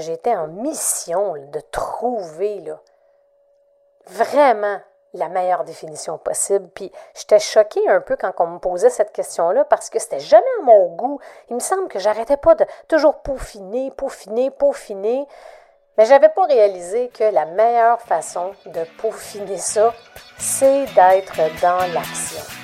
[0.00, 2.80] j'étais en mission de trouver là,
[4.06, 4.80] vraiment
[5.14, 6.68] la meilleure définition possible.
[6.74, 10.44] Puis j'étais choquée un peu quand on me posait cette question-là parce que c'était jamais
[10.60, 11.20] à mon goût.
[11.48, 15.26] Il me semble que j'arrêtais pas de toujours peaufiner, peaufiner, peaufiner.
[15.96, 19.94] Mais j'avais pas réalisé que la meilleure façon de peaufiner ça,
[20.38, 22.63] c'est d'être dans l'action.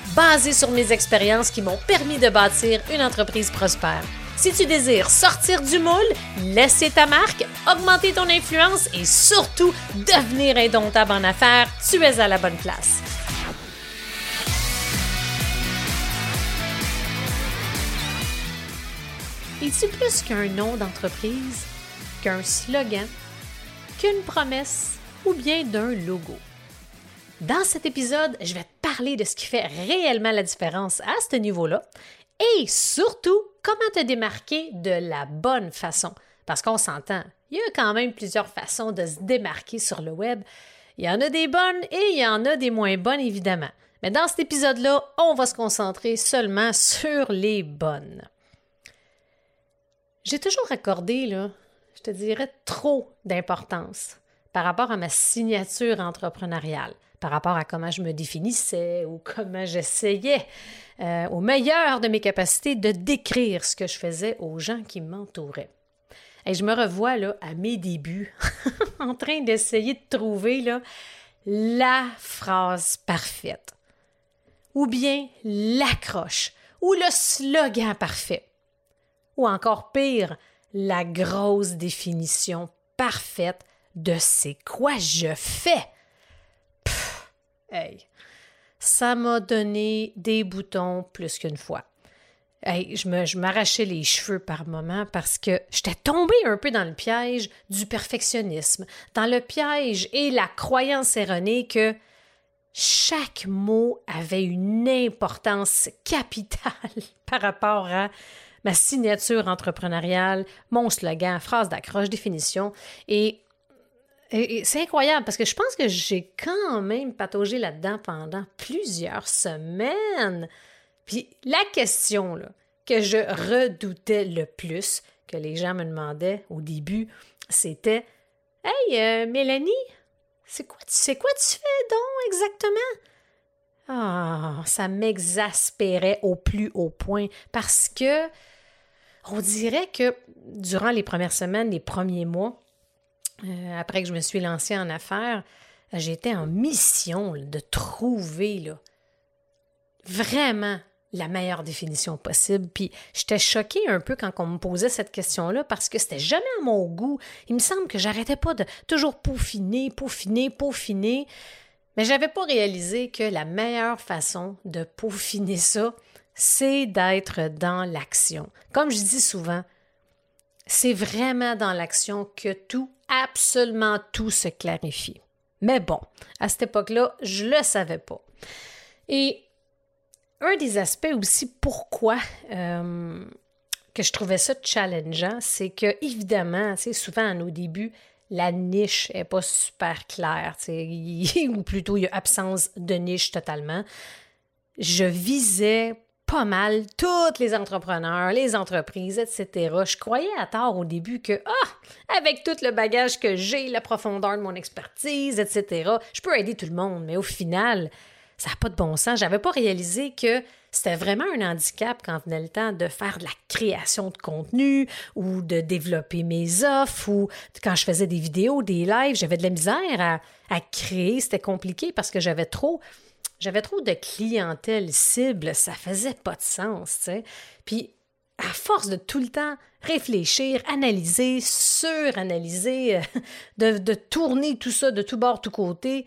[0.15, 4.03] basées sur mes expériences qui m'ont permis de bâtir une entreprise prospère.
[4.35, 10.57] Si tu désires sortir du moule, laisser ta marque, augmenter ton influence et surtout devenir
[10.57, 13.01] indomptable en affaires, tu es à la bonne place.
[19.61, 21.65] Es-tu plus qu'un nom d'entreprise,
[22.23, 23.05] qu'un slogan,
[23.99, 26.35] qu'une promesse ou bien d'un logo?
[27.41, 31.15] Dans cet épisode, je vais te parler de ce qui fait réellement la différence à
[31.27, 31.81] ce niveau-là
[32.39, 36.13] et surtout comment te démarquer de la bonne façon.
[36.45, 40.11] Parce qu'on s'entend, il y a quand même plusieurs façons de se démarquer sur le
[40.11, 40.43] web.
[40.99, 43.71] Il y en a des bonnes et il y en a des moins bonnes, évidemment.
[44.03, 48.21] Mais dans cet épisode-là, on va se concentrer seulement sur les bonnes.
[50.23, 54.17] J'ai toujours accordé, je te dirais, trop d'importance
[54.53, 59.63] par rapport à ma signature entrepreneuriale par rapport à comment je me définissais ou comment
[59.63, 60.45] j'essayais
[60.99, 64.99] euh, au meilleur de mes capacités de décrire ce que je faisais aux gens qui
[64.99, 65.69] m'entouraient.
[66.45, 68.33] Et je me revois là à mes débuts
[68.99, 70.65] en train d'essayer de trouver
[71.45, 73.73] la phrase parfaite.
[74.73, 76.53] Ou bien l'accroche.
[76.81, 78.47] Ou le slogan parfait.
[79.37, 80.37] Ou encore pire,
[80.73, 83.61] la grosse définition parfaite
[83.95, 85.85] de c'est quoi je fais
[87.71, 88.05] Hey,
[88.79, 91.85] ça m'a donné des boutons plus qu'une fois.
[92.63, 96.93] Hey, je m'arrachais les cheveux par moments parce que j'étais tombée un peu dans le
[96.93, 101.95] piège du perfectionnisme, dans le piège et la croyance erronée que
[102.73, 106.73] chaque mot avait une importance capitale
[107.25, 108.09] par rapport à
[108.63, 112.73] ma signature entrepreneuriale, mon slogan, phrase d'accroche, définition.
[113.07, 113.40] Et
[114.31, 120.47] c'est incroyable parce que je pense que j'ai quand même pataugé là-dedans pendant plusieurs semaines.
[121.05, 122.39] Puis la question
[122.85, 127.07] que je redoutais le plus, que les gens me demandaient au début,
[127.49, 128.05] c'était
[128.63, 129.71] Hey, euh, Mélanie,
[130.45, 133.11] c'est quoi, tu quoi tu fais donc exactement?
[133.87, 138.27] Ah, ça m'exaspérait au plus haut point parce que
[139.29, 140.15] on dirait que
[140.45, 142.61] durant les premières semaines, les premiers mois,
[143.43, 145.43] euh, après que je me suis lancée en affaires,
[145.93, 148.79] j'étais en mission de trouver là,
[150.05, 150.79] vraiment
[151.13, 152.67] la meilleure définition possible.
[152.73, 156.43] Puis j'étais choquée un peu quand on me posait cette question-là parce que c'était jamais
[156.59, 157.19] à mon goût.
[157.49, 161.27] Il me semble que j'arrêtais pas de toujours peaufiner, peaufiner, peaufiner.
[161.97, 165.93] Mais j'avais pas réalisé que la meilleure façon de peaufiner ça,
[166.33, 168.49] c'est d'être dans l'action.
[168.71, 169.63] Comme je dis souvent,
[170.65, 175.21] c'est vraiment dans l'action que tout absolument tout se clarifie.
[175.61, 175.99] Mais bon,
[176.39, 178.21] à cette époque-là, je le savais pas.
[179.07, 179.43] Et
[180.39, 182.17] un des aspects aussi pourquoi
[182.51, 183.23] euh,
[183.93, 187.91] que je trouvais ça challengeant, c'est que évidemment, souvent à nos débuts,
[188.31, 193.83] la niche n'est pas super claire, ou plutôt il y a absence de niche totalement.
[194.77, 196.01] Je visais
[196.31, 199.75] pas mal tous les entrepreneurs, les entreprises, etc.
[199.83, 203.81] Je croyais à tort au début que, ah, avec tout le bagage que j'ai, la
[203.81, 207.03] profondeur de mon expertise, etc., je peux aider tout le monde.
[207.03, 207.91] Mais au final,
[208.37, 209.19] ça n'a pas de bon sens.
[209.19, 210.41] J'avais pas réalisé que
[210.71, 214.87] c'était vraiment un handicap quand venait le temps de faire de la création de contenu
[215.17, 217.27] ou de développer mes offres ou
[217.61, 221.19] quand je faisais des vidéos, des lives, j'avais de la misère à, à créer.
[221.19, 222.79] C'était compliqué parce que j'avais trop
[223.41, 227.23] j'avais trop de clientèle cible, ça faisait pas de sens, tu sais.
[227.65, 227.93] Puis,
[228.37, 233.01] à force de tout le temps réfléchir, analyser, suranalyser,
[233.57, 236.05] de, de tourner tout ça de tout bord, tout côté,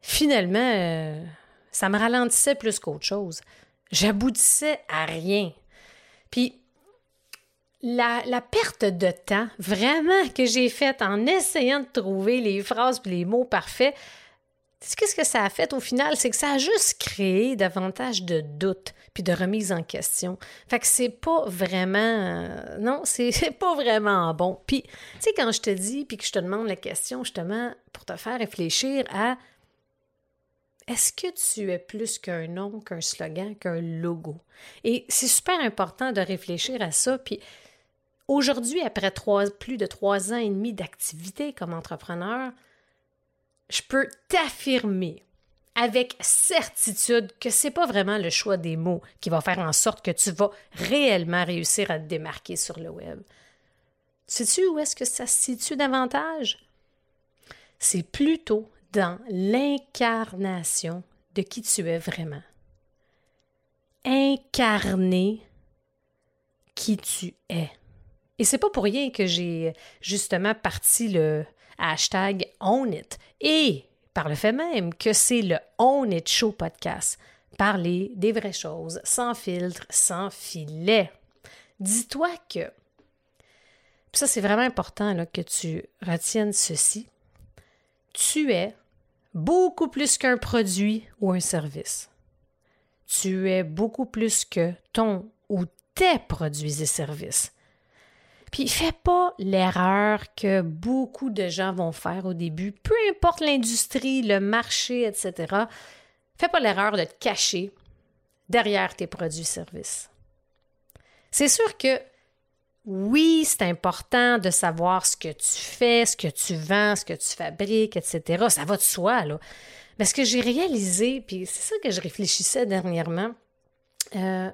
[0.00, 1.24] finalement, euh,
[1.70, 3.40] ça me ralentissait plus qu'autre chose.
[3.92, 5.52] J'aboutissais à rien.
[6.30, 6.60] Puis,
[7.82, 13.00] la, la, perte de temps vraiment que j'ai faite en essayant de trouver les phrases
[13.04, 13.94] et les mots parfaits,
[14.96, 16.16] qu'est-ce que ça a fait au final?
[16.16, 20.38] C'est que ça a juste créé davantage de doutes puis de remise en question.
[20.68, 21.98] Fait que c'est pas vraiment...
[21.98, 24.60] Euh, non, c'est pas vraiment bon.
[24.66, 24.90] Puis, tu
[25.20, 28.16] sais, quand je te dis puis que je te demande la question justement pour te
[28.16, 29.36] faire réfléchir à
[30.86, 34.36] est-ce que tu es plus qu'un nom, qu'un slogan, qu'un logo?
[34.82, 37.16] Et c'est super important de réfléchir à ça.
[37.16, 37.40] Puis
[38.28, 42.52] aujourd'hui, après trois, plus de trois ans et demi d'activité comme entrepreneur,
[43.70, 45.22] je peux t'affirmer
[45.74, 50.04] avec certitude que c'est pas vraiment le choix des mots qui va faire en sorte
[50.04, 53.20] que tu vas réellement réussir à te démarquer sur le web.
[54.26, 56.58] Sais-tu où est-ce que ça se situe davantage?
[57.78, 61.02] C'est plutôt dans l'incarnation
[61.34, 62.42] de qui tu es vraiment.
[64.04, 65.42] Incarner
[66.74, 67.70] qui tu es.
[68.38, 71.44] Et c'est pas pour rien que j'ai justement parti le
[71.78, 73.18] hashtag Own It.
[73.40, 77.18] Et par le fait même que c'est le Own It Show podcast.
[77.58, 81.10] Parler des vraies choses, sans filtre, sans filet.
[81.80, 82.70] Dis-toi que,
[84.12, 87.08] ça c'est vraiment important là, que tu retiennes ceci,
[88.12, 88.74] tu es
[89.34, 92.08] beaucoup plus qu'un produit ou un service.
[93.06, 97.52] Tu es beaucoup plus que ton ou tes produits et services.
[98.54, 104.22] Puis fais pas l'erreur que beaucoup de gens vont faire au début, peu importe l'industrie,
[104.22, 105.64] le marché, etc.
[106.38, 107.72] Fais pas l'erreur de te cacher
[108.48, 110.08] derrière tes produits et services.
[111.32, 112.00] C'est sûr que
[112.84, 117.14] oui, c'est important de savoir ce que tu fais, ce que tu vends, ce que
[117.14, 118.44] tu fabriques, etc.
[118.50, 119.40] Ça va de soi, là.
[119.98, 123.32] Mais ce que j'ai réalisé, puis c'est ça que je réfléchissais dernièrement,
[124.14, 124.48] euh,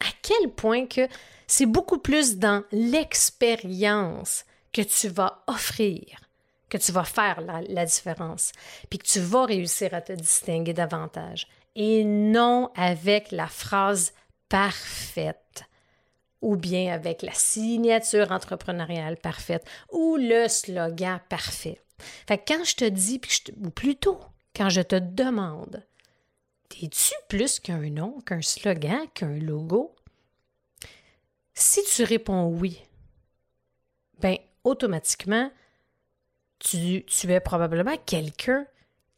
[0.00, 1.08] à quel point que
[1.46, 6.20] c'est beaucoup plus dans l'expérience que tu vas offrir,
[6.68, 8.52] que tu vas faire la, la, différence,
[8.90, 11.46] puis que tu vas réussir à te distinguer davantage,
[11.76, 14.12] et non avec la phrase
[14.48, 15.64] parfaite
[16.40, 21.80] ou bien avec la signature entrepreneuriale parfaite ou le slogan parfait.
[22.28, 23.20] Fait que quand je te dis,
[23.62, 24.20] ou plutôt
[24.54, 25.82] quand je te demande,
[26.82, 29.94] es-tu plus qu'un nom, qu'un slogan, qu'un logo?
[31.54, 32.82] Si tu réponds oui,
[34.18, 35.50] ben automatiquement,
[36.58, 38.66] tu, tu es probablement quelqu'un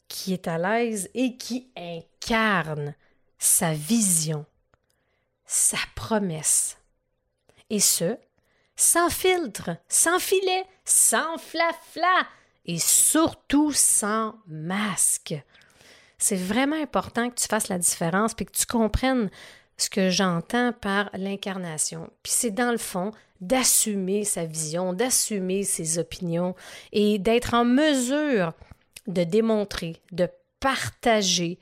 [0.07, 2.95] qui est à l'aise et qui incarne
[3.37, 4.45] sa vision,
[5.45, 6.77] sa promesse,
[7.69, 8.17] et ce,
[8.75, 12.27] sans filtre, sans filet, sans flafla
[12.65, 15.35] et surtout sans masque.
[16.17, 19.29] C'est vraiment important que tu fasses la différence puis que tu comprennes
[19.77, 22.09] ce que j'entends par l'incarnation.
[22.23, 26.55] Puis c'est dans le fond d'assumer sa vision, d'assumer ses opinions
[26.91, 28.53] et d'être en mesure
[29.05, 30.27] de démontrer, de
[30.59, 31.59] partager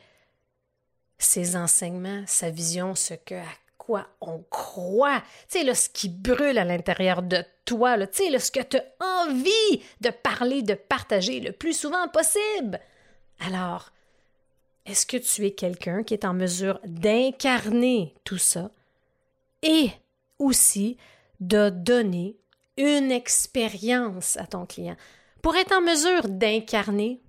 [1.17, 3.35] ses enseignements, sa vision, ce que
[3.77, 5.21] quoi on croit.
[5.49, 8.61] Tu sais, là, ce qui brûle à l'intérieur de toi, tu sais, là, ce que
[8.61, 12.79] tu as envie de parler, de partager le plus souvent possible.
[13.39, 13.91] Alors,
[14.85, 18.69] est-ce que tu es quelqu'un qui est en mesure d'incarner tout ça
[19.63, 19.89] et
[20.37, 20.97] aussi
[21.39, 22.35] de donner
[22.77, 24.95] une expérience à ton client?
[25.41, 27.21] Pour être en mesure d'incarner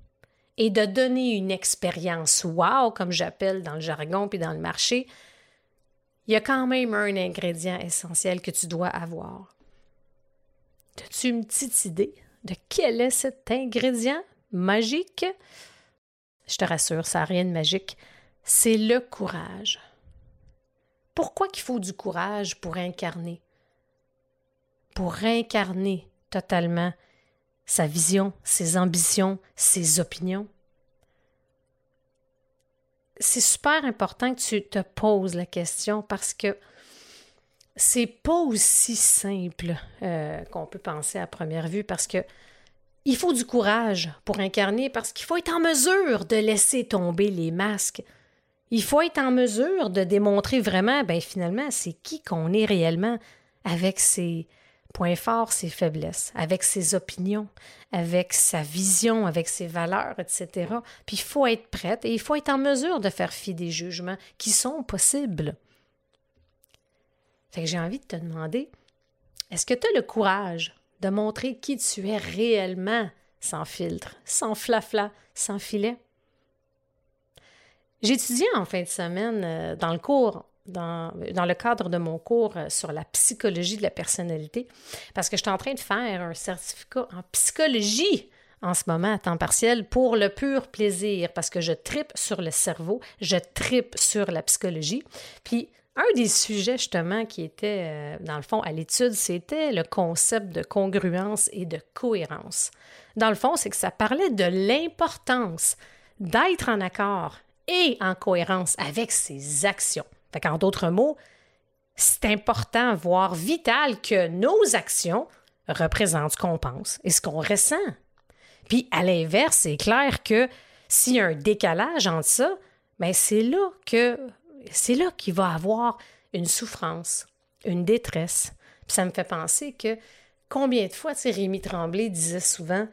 [0.58, 5.06] et de donner une expérience wow, comme j'appelle dans le jargon puis dans le marché,
[6.26, 9.54] il y a quand même un ingrédient essentiel que tu dois avoir.
[11.04, 15.26] As-tu une petite idée de quel est cet ingrédient magique?
[16.46, 17.96] Je te rassure, ça n'a rien de magique.
[18.42, 19.80] C'est le courage.
[21.14, 23.40] Pourquoi qu'il faut du courage pour incarner?
[24.94, 26.92] Pour incarner totalement
[27.64, 30.46] sa vision, ses ambitions, ses opinions
[33.18, 36.56] c'est super important que tu te poses la question parce que
[37.74, 42.18] c'est pas aussi simple euh, qu'on peut penser à première vue parce que
[43.06, 47.30] il faut du courage pour incarner parce qu'il faut être en mesure de laisser tomber
[47.30, 48.02] les masques.
[48.70, 53.18] Il faut être en mesure de démontrer vraiment, ben finalement, c'est qui qu'on est réellement
[53.64, 54.46] avec ses,
[54.96, 57.48] points forts, ses faiblesses, avec ses opinions,
[57.92, 60.48] avec sa vision, avec ses valeurs, etc.
[61.04, 63.70] Puis il faut être prête et il faut être en mesure de faire fi des
[63.70, 65.54] jugements qui sont possibles.
[67.50, 68.70] Fait que j'ai envie de te demander,
[69.50, 73.10] est-ce que tu as le courage de montrer qui tu es réellement
[73.40, 75.96] sans filtre, sans flafla, sans filet?
[78.02, 82.18] J'étudiais en fin de semaine euh, dans le cours dans, dans, le cadre de mon
[82.18, 84.66] cours euh, sur la psychologie de la personnalité,
[85.14, 88.28] parce que je suis en train de faire un certificat en psychologie
[88.62, 92.40] en ce moment à temps partiel pour le pur plaisir, parce que je tripe sur
[92.40, 95.02] le cerveau, je tripe sur la psychologie.
[95.44, 99.82] Puis un des sujets justement qui était, euh, dans le fond, à l'étude, c'était le
[99.82, 102.70] concept de congruence et de cohérence.
[103.16, 105.76] Dans le fond, c'est que ça parlait de l'importance
[106.20, 110.06] d'être en accord et en cohérence avec ses actions.
[110.44, 111.16] En d'autres mots,
[111.94, 115.26] c'est important, voire vital, que nos actions
[115.66, 117.76] représentent ce qu'on pense et ce qu'on ressent.
[118.68, 120.48] Puis à l'inverse, c'est clair que
[120.88, 122.50] s'il y a un décalage entre ça,
[122.98, 124.18] ben c'est là que
[124.70, 125.98] c'est là qu'il va avoir
[126.32, 127.26] une souffrance,
[127.64, 128.52] une détresse.
[128.86, 129.96] Puis ça me fait penser que
[130.48, 132.86] combien de fois, tu Rémi Tremblay disait souvent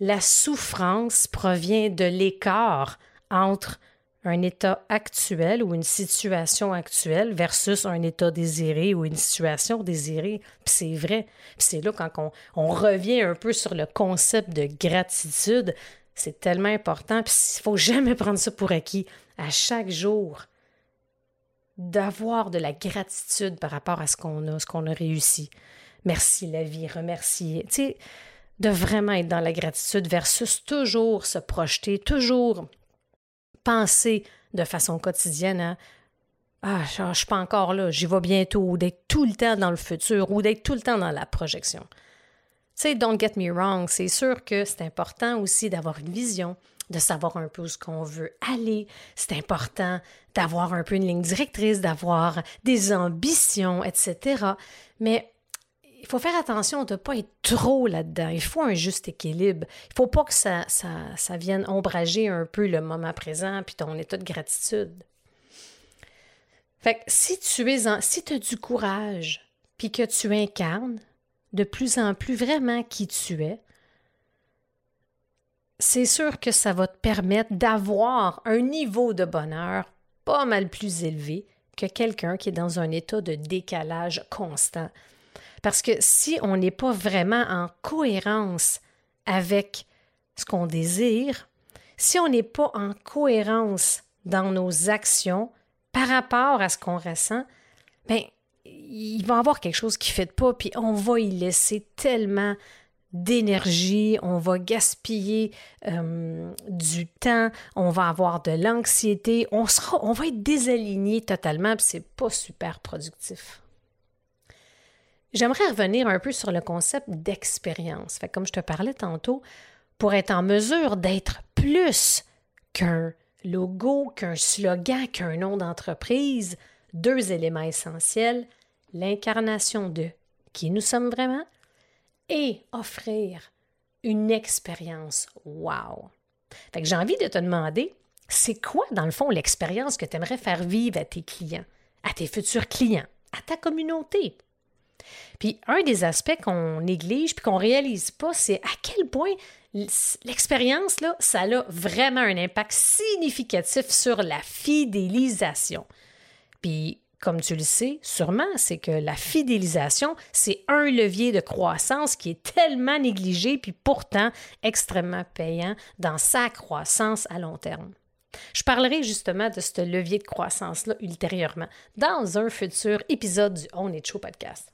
[0.00, 2.98] la souffrance provient de l'écart
[3.30, 3.78] entre
[4.24, 10.40] un état actuel ou une situation actuelle versus un état désiré ou une situation désirée.
[10.64, 11.26] Puis c'est vrai.
[11.58, 15.74] Puis c'est là quand on, on, revient un peu sur le concept de gratitude.
[16.14, 17.22] C'est tellement important.
[17.22, 19.06] Puis il faut jamais prendre ça pour acquis.
[19.36, 20.46] À chaque jour,
[21.76, 25.50] d'avoir de la gratitude par rapport à ce qu'on a, ce qu'on a réussi.
[26.04, 27.64] Merci la vie, remercier.
[27.64, 27.96] Tu sais,
[28.60, 32.66] de vraiment être dans la gratitude versus toujours se projeter, toujours
[33.64, 35.76] penser de façon quotidienne à
[36.62, 39.56] Ah, je ne suis pas encore là, j'y vais bientôt, ou d'être tout le temps
[39.56, 41.86] dans le futur, ou d'être tout le temps dans la projection.
[41.90, 46.56] Tu sais, don't get me wrong, c'est sûr que c'est important aussi d'avoir une vision,
[46.90, 48.86] de savoir un peu où ce qu'on veut aller.
[49.14, 50.00] C'est important
[50.34, 54.44] d'avoir un peu une ligne directrice, d'avoir des ambitions, etc.
[55.00, 55.32] Mais
[56.04, 58.28] il faut faire attention de ne pas être trop là-dedans.
[58.28, 59.66] Il faut un juste équilibre.
[59.84, 60.66] Il ne faut pas que ça,
[61.38, 65.02] vienne ombrager un peu le moment présent puis ton état de gratitude.
[66.80, 71.00] Fait que si tu es en, si as du courage puis que tu incarnes
[71.54, 73.58] de plus en plus vraiment qui tu es,
[75.84, 79.84] c'est sûr que ça va te permettre d'avoir un niveau de bonheur
[80.24, 84.88] pas mal plus élevé que quelqu'un qui est dans un état de décalage constant.
[85.62, 88.80] Parce que si on n'est pas vraiment en cohérence
[89.26, 89.86] avec
[90.36, 91.48] ce qu'on désire,
[91.98, 95.52] si on n'est pas en cohérence dans nos actions
[95.92, 97.44] par rapport à ce qu'on ressent,
[98.08, 98.22] ben
[98.64, 101.86] il va y avoir quelque chose qui ne fait pas, puis on va y laisser
[101.94, 102.54] tellement
[103.14, 105.52] d'énergie, on va gaspiller
[105.86, 111.76] euh, du temps, on va avoir de l'anxiété, on sera, on va être désaligné totalement,
[111.76, 113.62] puis c'est pas super productif.
[115.32, 118.18] J'aimerais revenir un peu sur le concept d'expérience.
[118.32, 119.42] Comme je te parlais tantôt,
[119.98, 122.24] pour être en mesure d'être plus
[122.72, 123.12] qu'un
[123.44, 126.56] logo, qu'un slogan, qu'un nom d'entreprise,
[126.92, 128.46] deux éléments essentiels,
[128.92, 130.08] l'incarnation de
[130.52, 131.44] qui nous sommes vraiment
[132.28, 133.52] et offrir
[134.02, 136.10] une expérience wow.
[136.72, 137.94] Fait que j'ai envie de te demander,
[138.28, 141.64] c'est quoi dans le fond l'expérience que tu aimerais faire vivre à tes clients,
[142.02, 144.36] à tes futurs clients, à ta communauté?
[145.38, 149.32] Puis un des aspects qu'on néglige puis qu'on réalise pas, c'est à quel point
[150.24, 155.86] l'expérience là, ça a vraiment un impact significatif sur la fidélisation.
[156.62, 162.16] Puis comme tu le sais, sûrement, c'est que la fidélisation, c'est un levier de croissance
[162.16, 164.30] qui est tellement négligé, puis pourtant
[164.62, 167.94] extrêmement payant dans sa croissance à long terme.
[168.52, 173.90] Je parlerai justement de ce levier de croissance-là ultérieurement dans un futur épisode du On
[173.90, 174.70] est Show podcast.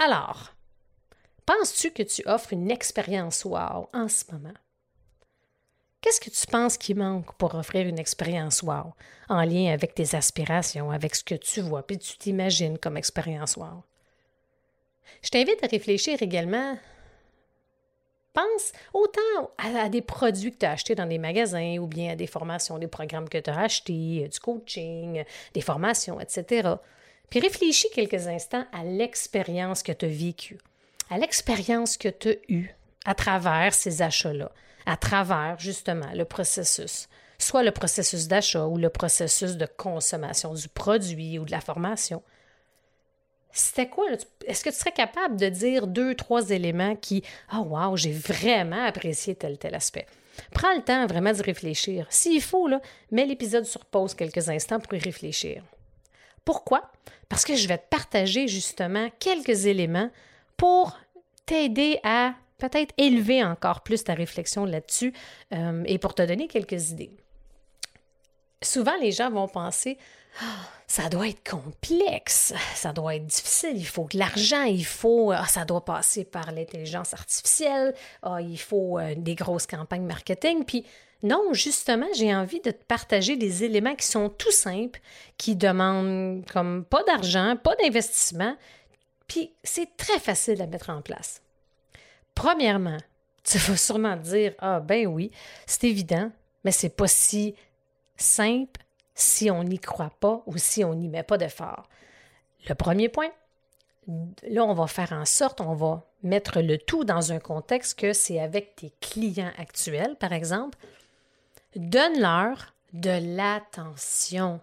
[0.00, 0.52] Alors,
[1.46, 4.54] penses-tu que tu offres une expérience wow en ce moment?
[6.00, 8.94] Qu'est-ce que tu penses qui manque pour offrir une expérience wow
[9.28, 13.56] en lien avec tes aspirations, avec ce que tu vois, puis tu t'imagines comme expérience
[13.56, 13.84] wow?
[15.22, 16.78] Je t'invite à réfléchir également.
[18.32, 22.16] Pense autant à, des produits que tu as achetés dans des magasins ou bien à
[22.16, 26.74] des formations, des programmes que tu as achetés, du coaching, des formations, etc.
[27.28, 30.58] Puis réfléchis quelques instants à l'expérience que tu as vécue,
[31.10, 34.50] à l'expérience que tu as eue à travers ces achats-là
[34.86, 40.68] à travers justement le processus, soit le processus d'achat ou le processus de consommation du
[40.68, 42.22] produit ou de la formation.
[43.52, 44.06] C'était quoi?
[44.46, 48.12] Est-ce que tu serais capable de dire deux, trois éléments qui, ah oh, wow, j'ai
[48.12, 50.06] vraiment apprécié tel, tel aspect?
[50.52, 52.06] Prends le temps vraiment d'y réfléchir.
[52.10, 52.80] S'il faut, là,
[53.10, 55.64] mets l'épisode sur pause quelques instants pour y réfléchir.
[56.44, 56.90] Pourquoi?
[57.28, 60.10] Parce que je vais te partager justement quelques éléments
[60.56, 60.96] pour
[61.44, 65.12] t'aider à peut-être élever encore plus ta réflexion là-dessus
[65.52, 67.10] euh, et pour te donner quelques idées.
[68.62, 69.98] Souvent, les gens vont penser
[70.86, 75.46] ça doit être complexe, ça doit être difficile, il faut de l'argent, il faut, ah,
[75.46, 80.64] ça doit passer par l'intelligence artificielle, ah, il faut euh, des grosses campagnes marketing.
[80.64, 80.84] Puis
[81.22, 85.00] non, justement, j'ai envie de te partager des éléments qui sont tout simples,
[85.36, 88.56] qui demandent comme pas d'argent, pas d'investissement,
[89.28, 91.40] puis c'est très facile à mettre en place.
[92.34, 92.98] Premièrement,
[93.42, 95.30] tu vas sûrement dire Ah, ben oui,
[95.66, 96.30] c'est évident,
[96.64, 97.54] mais c'est pas si
[98.16, 98.80] simple
[99.14, 101.88] si on n'y croit pas ou si on n'y met pas d'effort.
[102.68, 103.30] Le premier point,
[104.42, 108.12] là, on va faire en sorte, on va mettre le tout dans un contexte que
[108.12, 110.78] c'est avec tes clients actuels, par exemple.
[111.76, 114.60] Donne-leur de l'attention.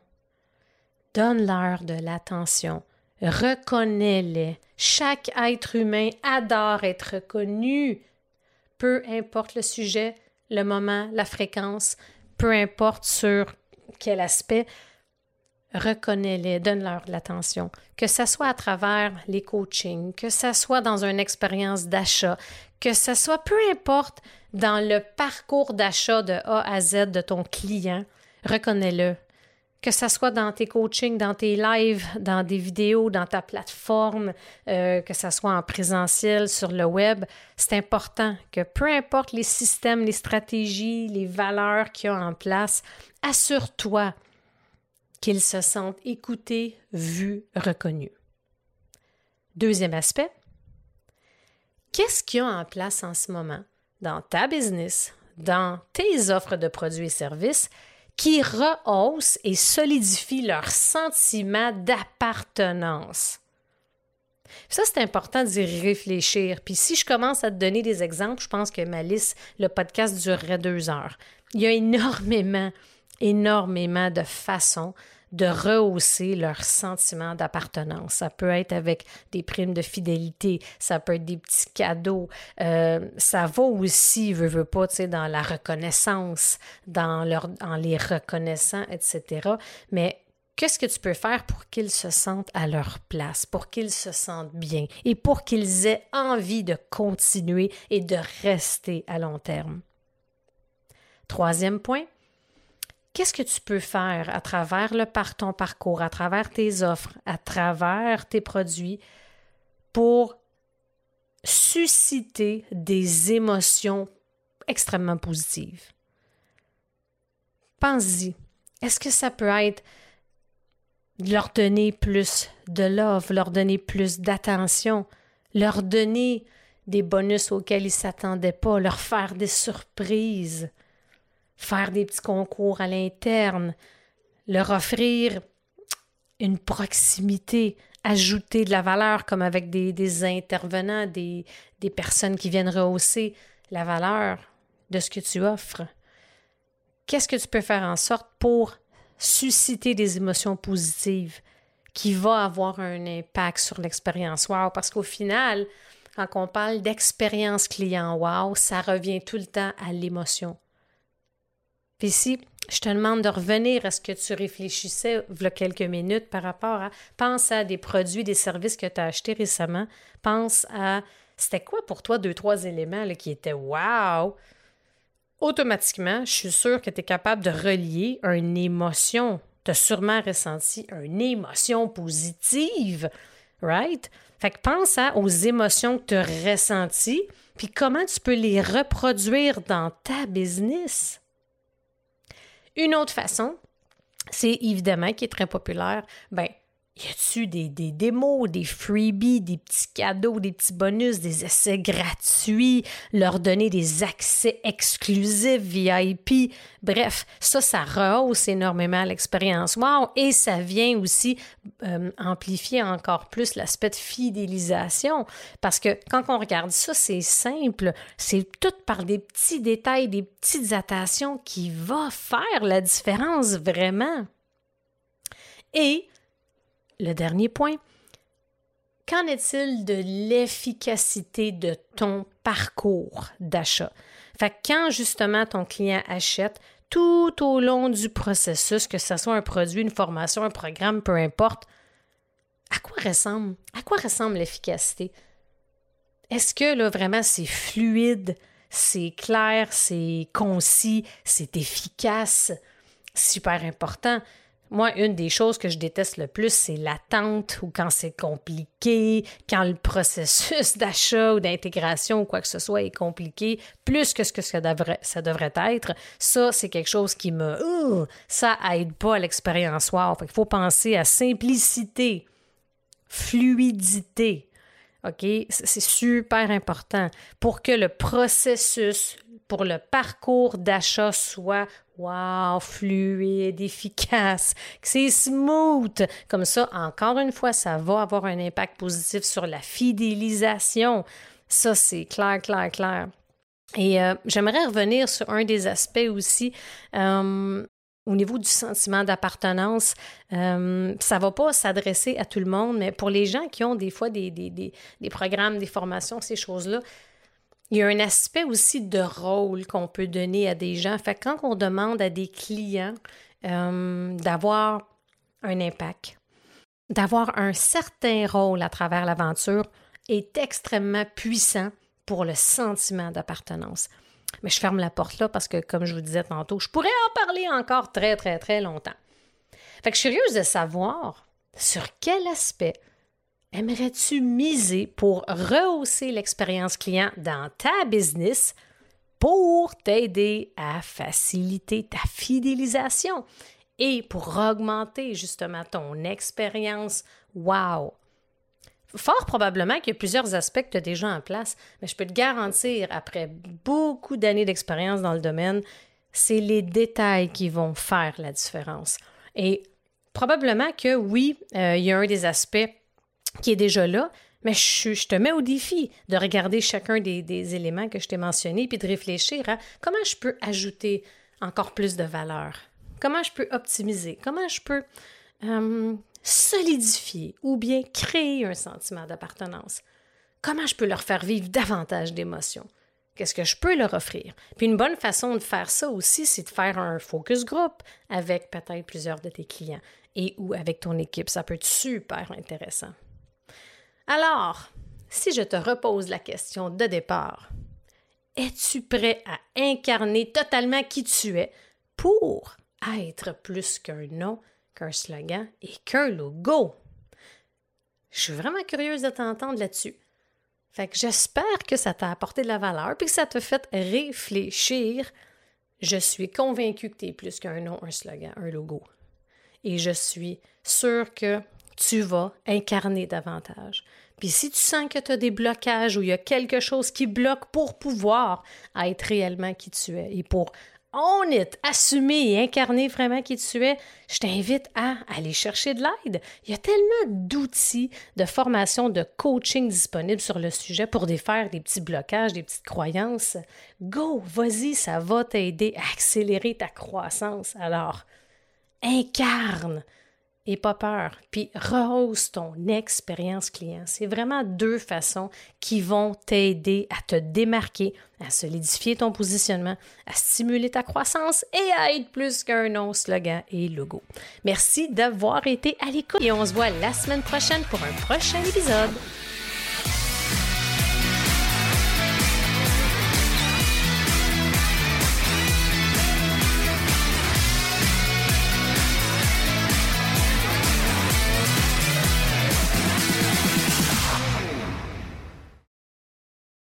[1.13, 2.83] Donne-leur de l'attention.
[3.21, 4.59] Reconnais-les.
[4.77, 8.01] Chaque être humain adore être reconnu.
[8.77, 10.15] Peu importe le sujet,
[10.50, 11.97] le moment, la fréquence,
[12.38, 13.55] peu importe sur
[14.00, 14.67] quel aspect,
[15.74, 17.71] reconnais-les, donne-leur de l'attention.
[17.95, 22.38] Que ce soit à travers les coachings, que ce soit dans une expérience d'achat,
[22.79, 24.19] que ce soit peu importe
[24.53, 28.05] dans le parcours d'achat de A à Z de ton client,
[28.45, 29.15] reconnais-le.
[29.81, 34.34] Que ce soit dans tes coachings, dans tes lives, dans des vidéos, dans ta plateforme,
[34.67, 39.43] euh, que ce soit en présentiel, sur le web, c'est important que peu importe les
[39.43, 42.81] systèmes, les stratégies, les valeurs qu'il y a en place,
[43.22, 44.13] assure-toi
[45.22, 48.12] qu'ils se sentent écoutés, vus, reconnus.
[49.55, 50.31] Deuxième aspect,
[51.91, 53.63] qu'est-ce qu'il y a en place en ce moment
[54.01, 57.69] dans ta business, dans tes offres de produits et services
[58.17, 63.39] qui rehaussent et solidifient leur sentiment d'appartenance?
[64.69, 66.62] Ça, c'est important d'y réfléchir.
[66.62, 69.69] Puis si je commence à te donner des exemples, je pense que ma liste, le
[69.69, 71.17] podcast durerait deux heures.
[71.53, 72.71] Il y a énormément
[73.19, 74.93] énormément de façons
[75.31, 78.13] de rehausser leur sentiment d'appartenance.
[78.13, 82.29] Ça peut être avec des primes de fidélité, ça peut être des petits cadeaux,
[82.62, 87.75] euh, ça va aussi, veut, veut pas, tu sais, dans la reconnaissance, dans leur, en
[87.75, 89.49] les reconnaissant, etc.
[89.91, 90.21] Mais
[90.56, 94.12] qu'est-ce que tu peux faire pour qu'ils se sentent à leur place, pour qu'ils se
[94.12, 99.82] sentent bien et pour qu'ils aient envie de continuer et de rester à long terme?
[101.28, 102.04] Troisième point,
[103.17, 107.17] qu'est-ce que tu peux faire à travers le par ton parcours, à travers tes offres,
[107.25, 108.99] à travers tes produits
[109.91, 110.38] pour
[111.43, 114.08] susciter des émotions
[114.67, 115.82] extrêmement positives?
[117.80, 118.36] Pense-y.
[118.84, 119.84] Est-ce que ça peut être
[121.17, 125.08] leur donner plus de love, leur donner plus d'attention,
[125.56, 126.45] leur donner
[126.86, 130.69] des bonus auxquels ils ne s'attendaient pas, leur faire des surprises,
[131.58, 133.76] faire des petits concours à l'interne,
[134.48, 135.41] leur offrir
[136.39, 141.46] une proximité, ajouter de la valeur comme avec des, intervenants, des,
[141.96, 143.34] personnes qui viennent rehausser
[143.72, 144.38] la valeur
[144.91, 145.86] de ce que tu offres.
[147.06, 148.78] Qu'est-ce que tu peux faire en sorte pour
[149.17, 151.41] susciter des émotions positives
[151.93, 154.70] qui vont avoir un impact sur l'expérience wow?
[154.70, 155.65] Parce qu'au final,
[156.15, 160.58] quand on parle d'expérience client wow, ça revient tout le temps à l'émotion.
[161.99, 166.29] Puis si je te demande de revenir à ce que tu réfléchissais il quelques minutes
[166.29, 169.88] par rapport à pense à des produits, des services que tu as achetés récemment.
[170.21, 171.01] Pense à
[171.38, 174.36] c'était quoi pour toi deux, trois éléments qui étaient wow!
[175.39, 179.39] Automatiquement, je suis sûre que tu es capable de relier une émotion.
[179.63, 183.10] Tu as sûrement ressenti une émotion positive,
[183.62, 184.10] right?
[184.39, 188.62] Fait que pense à, aux émotions que tu as ressenties, puis comment tu peux les
[188.62, 191.21] reproduire dans ta business.
[192.77, 193.57] Une autre façon,
[194.29, 196.47] c'est évidemment qui est très populaire, ben
[197.03, 201.79] y a-tu des, des, démos, des freebies, des petits cadeaux, des petits bonus, des essais
[201.79, 202.83] gratuits,
[203.13, 206.53] leur donner des accès exclusifs VIP?
[206.83, 209.75] Bref, ça, ça rehausse énormément l'expérience.
[209.75, 210.10] Wow!
[210.15, 211.38] Et ça vient aussi
[211.83, 215.25] euh, amplifier encore plus l'aspect de fidélisation.
[215.62, 217.93] Parce que quand on regarde ça, c'est simple.
[218.17, 224.25] C'est tout par des petits détails, des petites attentions qui vont faire la différence vraiment.
[225.73, 226.07] Et
[226.99, 227.75] le dernier point,
[229.07, 233.91] qu'en est-il de l'efficacité de ton parcours d'achat?
[234.39, 239.41] Fait quand justement ton client achète, tout au long du processus, que ce soit un
[239.41, 241.63] produit, une formation, un programme, peu importe,
[242.69, 243.55] à quoi ressemble?
[243.73, 245.12] À quoi ressemble l'efficacité?
[246.29, 248.36] Est-ce que là vraiment c'est fluide,
[248.69, 252.51] c'est clair, c'est concis, c'est efficace?
[253.13, 254.21] Super important.
[254.69, 259.25] Moi, une des choses que je déteste le plus, c'est l'attente ou quand c'est compliqué,
[259.49, 264.23] quand le processus d'achat ou d'intégration ou quoi que ce soit est compliqué, plus que
[264.23, 264.99] ce que ça devrait,
[265.56, 265.93] être.
[266.19, 268.08] Ça, c'est quelque chose qui me...
[268.27, 270.15] ça aide pas à l'expérience wow.
[270.21, 272.25] Il faut penser à simplicité,
[273.08, 274.49] fluidité.
[275.08, 275.25] OK?
[275.49, 279.15] C'est super important pour que le processus,
[279.47, 286.07] pour le parcours d'achat soit wow, fluide, efficace, que c'est smooth.
[286.27, 291.03] Comme ça, encore une fois, ça va avoir un impact positif sur la fidélisation.
[291.47, 293.07] Ça, c'est clair, clair, clair.
[293.75, 296.53] Et euh, j'aimerais revenir sur un des aspects aussi.
[296.95, 297.65] Euh,
[298.05, 299.93] au niveau du sentiment d'appartenance,
[300.31, 303.65] euh, ça ne va pas s'adresser à tout le monde, mais pour les gens qui
[303.65, 306.79] ont des fois des, des, des, des programmes, des formations, ces choses-là,
[307.69, 310.97] il y a un aspect aussi de rôle qu'on peut donner à des gens.
[310.97, 312.93] Fait quand on demande à des clients
[313.45, 314.88] euh, d'avoir
[315.43, 316.17] un impact,
[316.89, 319.65] d'avoir un certain rôle à travers l'aventure,
[320.08, 321.69] est extrêmement puissant
[322.06, 323.89] pour le sentiment d'appartenance.
[324.43, 326.88] Mais je ferme la porte là parce que, comme je vous disais tantôt, je pourrais
[326.88, 328.95] en parler encore très, très, très longtemps.
[329.84, 332.73] Fait que je suis curieuse de savoir sur quel aspect
[333.51, 338.55] aimerais-tu miser pour rehausser l'expérience client dans ta business
[339.19, 343.25] pour t'aider à faciliter ta fidélisation
[343.79, 347.03] et pour augmenter justement ton expérience?
[347.36, 347.93] Wow?
[348.95, 351.95] Fort probablement qu'il y a plusieurs aspects que tu as déjà en place, mais je
[351.95, 353.29] peux te garantir, après
[353.65, 355.62] beaucoup d'années d'expérience dans le domaine,
[356.12, 358.97] c'est les détails qui vont faire la différence.
[359.36, 359.63] Et
[360.13, 362.69] probablement que oui, euh, il y a un des aspects
[363.41, 364.12] qui est déjà là,
[364.43, 368.67] mais je, te mets au défi de regarder chacun des, éléments que je t'ai mentionnés
[368.67, 371.04] puis de réfléchir à comment je peux ajouter
[371.41, 372.58] encore plus de valeur,
[373.00, 374.84] comment je peux optimiser, comment je peux
[375.43, 379.82] euh, solidifier ou bien créer un sentiment d'appartenance,
[380.41, 382.67] comment je peux leur faire vivre davantage d'émotions?
[383.15, 384.36] Qu'est-ce que je peux leur offrir?
[384.58, 388.52] Puis une bonne façon de faire ça aussi, c'est de faire un focus group avec
[388.52, 389.82] peut-être plusieurs de tes clients
[390.15, 391.30] et ou avec ton équipe.
[391.30, 392.93] Ça peut être super intéressant.
[394.10, 394.70] Alors,
[395.10, 397.50] si je te repose la question de départ,
[398.38, 401.52] es-tu prêt à incarner totalement qui tu es
[401.98, 402.56] pour
[402.98, 404.39] être plus qu'un nom,
[404.76, 406.76] qu'un slogan et qu'un logo?
[408.12, 409.98] Je suis vraiment curieuse de t'entendre là-dessus.
[410.72, 413.67] Fait que j'espère que ça t'a apporté de la valeur puis que ça te fait
[413.74, 415.12] réfléchir.
[415.82, 418.82] Je suis convaincue que tu es plus qu'un nom, un slogan, un logo.
[419.65, 421.41] Et je suis sûre que
[421.76, 423.84] tu vas incarner davantage.
[424.17, 426.89] Puis si tu sens que tu as des blocages ou il y a quelque chose
[426.89, 428.43] qui bloque pour pouvoir
[428.75, 430.51] être réellement qui tu es et pour
[430.93, 433.77] on it, assumer et incarner vraiment qui tu es,
[434.10, 436.21] je t'invite à aller chercher de l'aide.
[436.45, 441.49] Il y a tellement d'outils de formation, de coaching disponibles sur le sujet pour défaire
[441.49, 443.38] des petits blocages, des petites croyances.
[443.82, 447.56] Go, vas-y, ça va t'aider à accélérer ta croissance.
[447.60, 448.06] Alors,
[448.82, 449.84] incarne
[450.47, 453.83] et pas peur, puis rehausse ton expérience client.
[453.86, 455.29] C'est vraiment deux façons
[455.60, 457.93] qui vont t'aider à te démarquer,
[458.25, 459.75] à solidifier ton positionnement,
[460.07, 464.01] à stimuler ta croissance et à être plus qu'un nom, slogan et logo.
[464.45, 468.39] Merci d'avoir été à l'écoute et on se voit la semaine prochaine pour un prochain
[468.39, 468.91] épisode.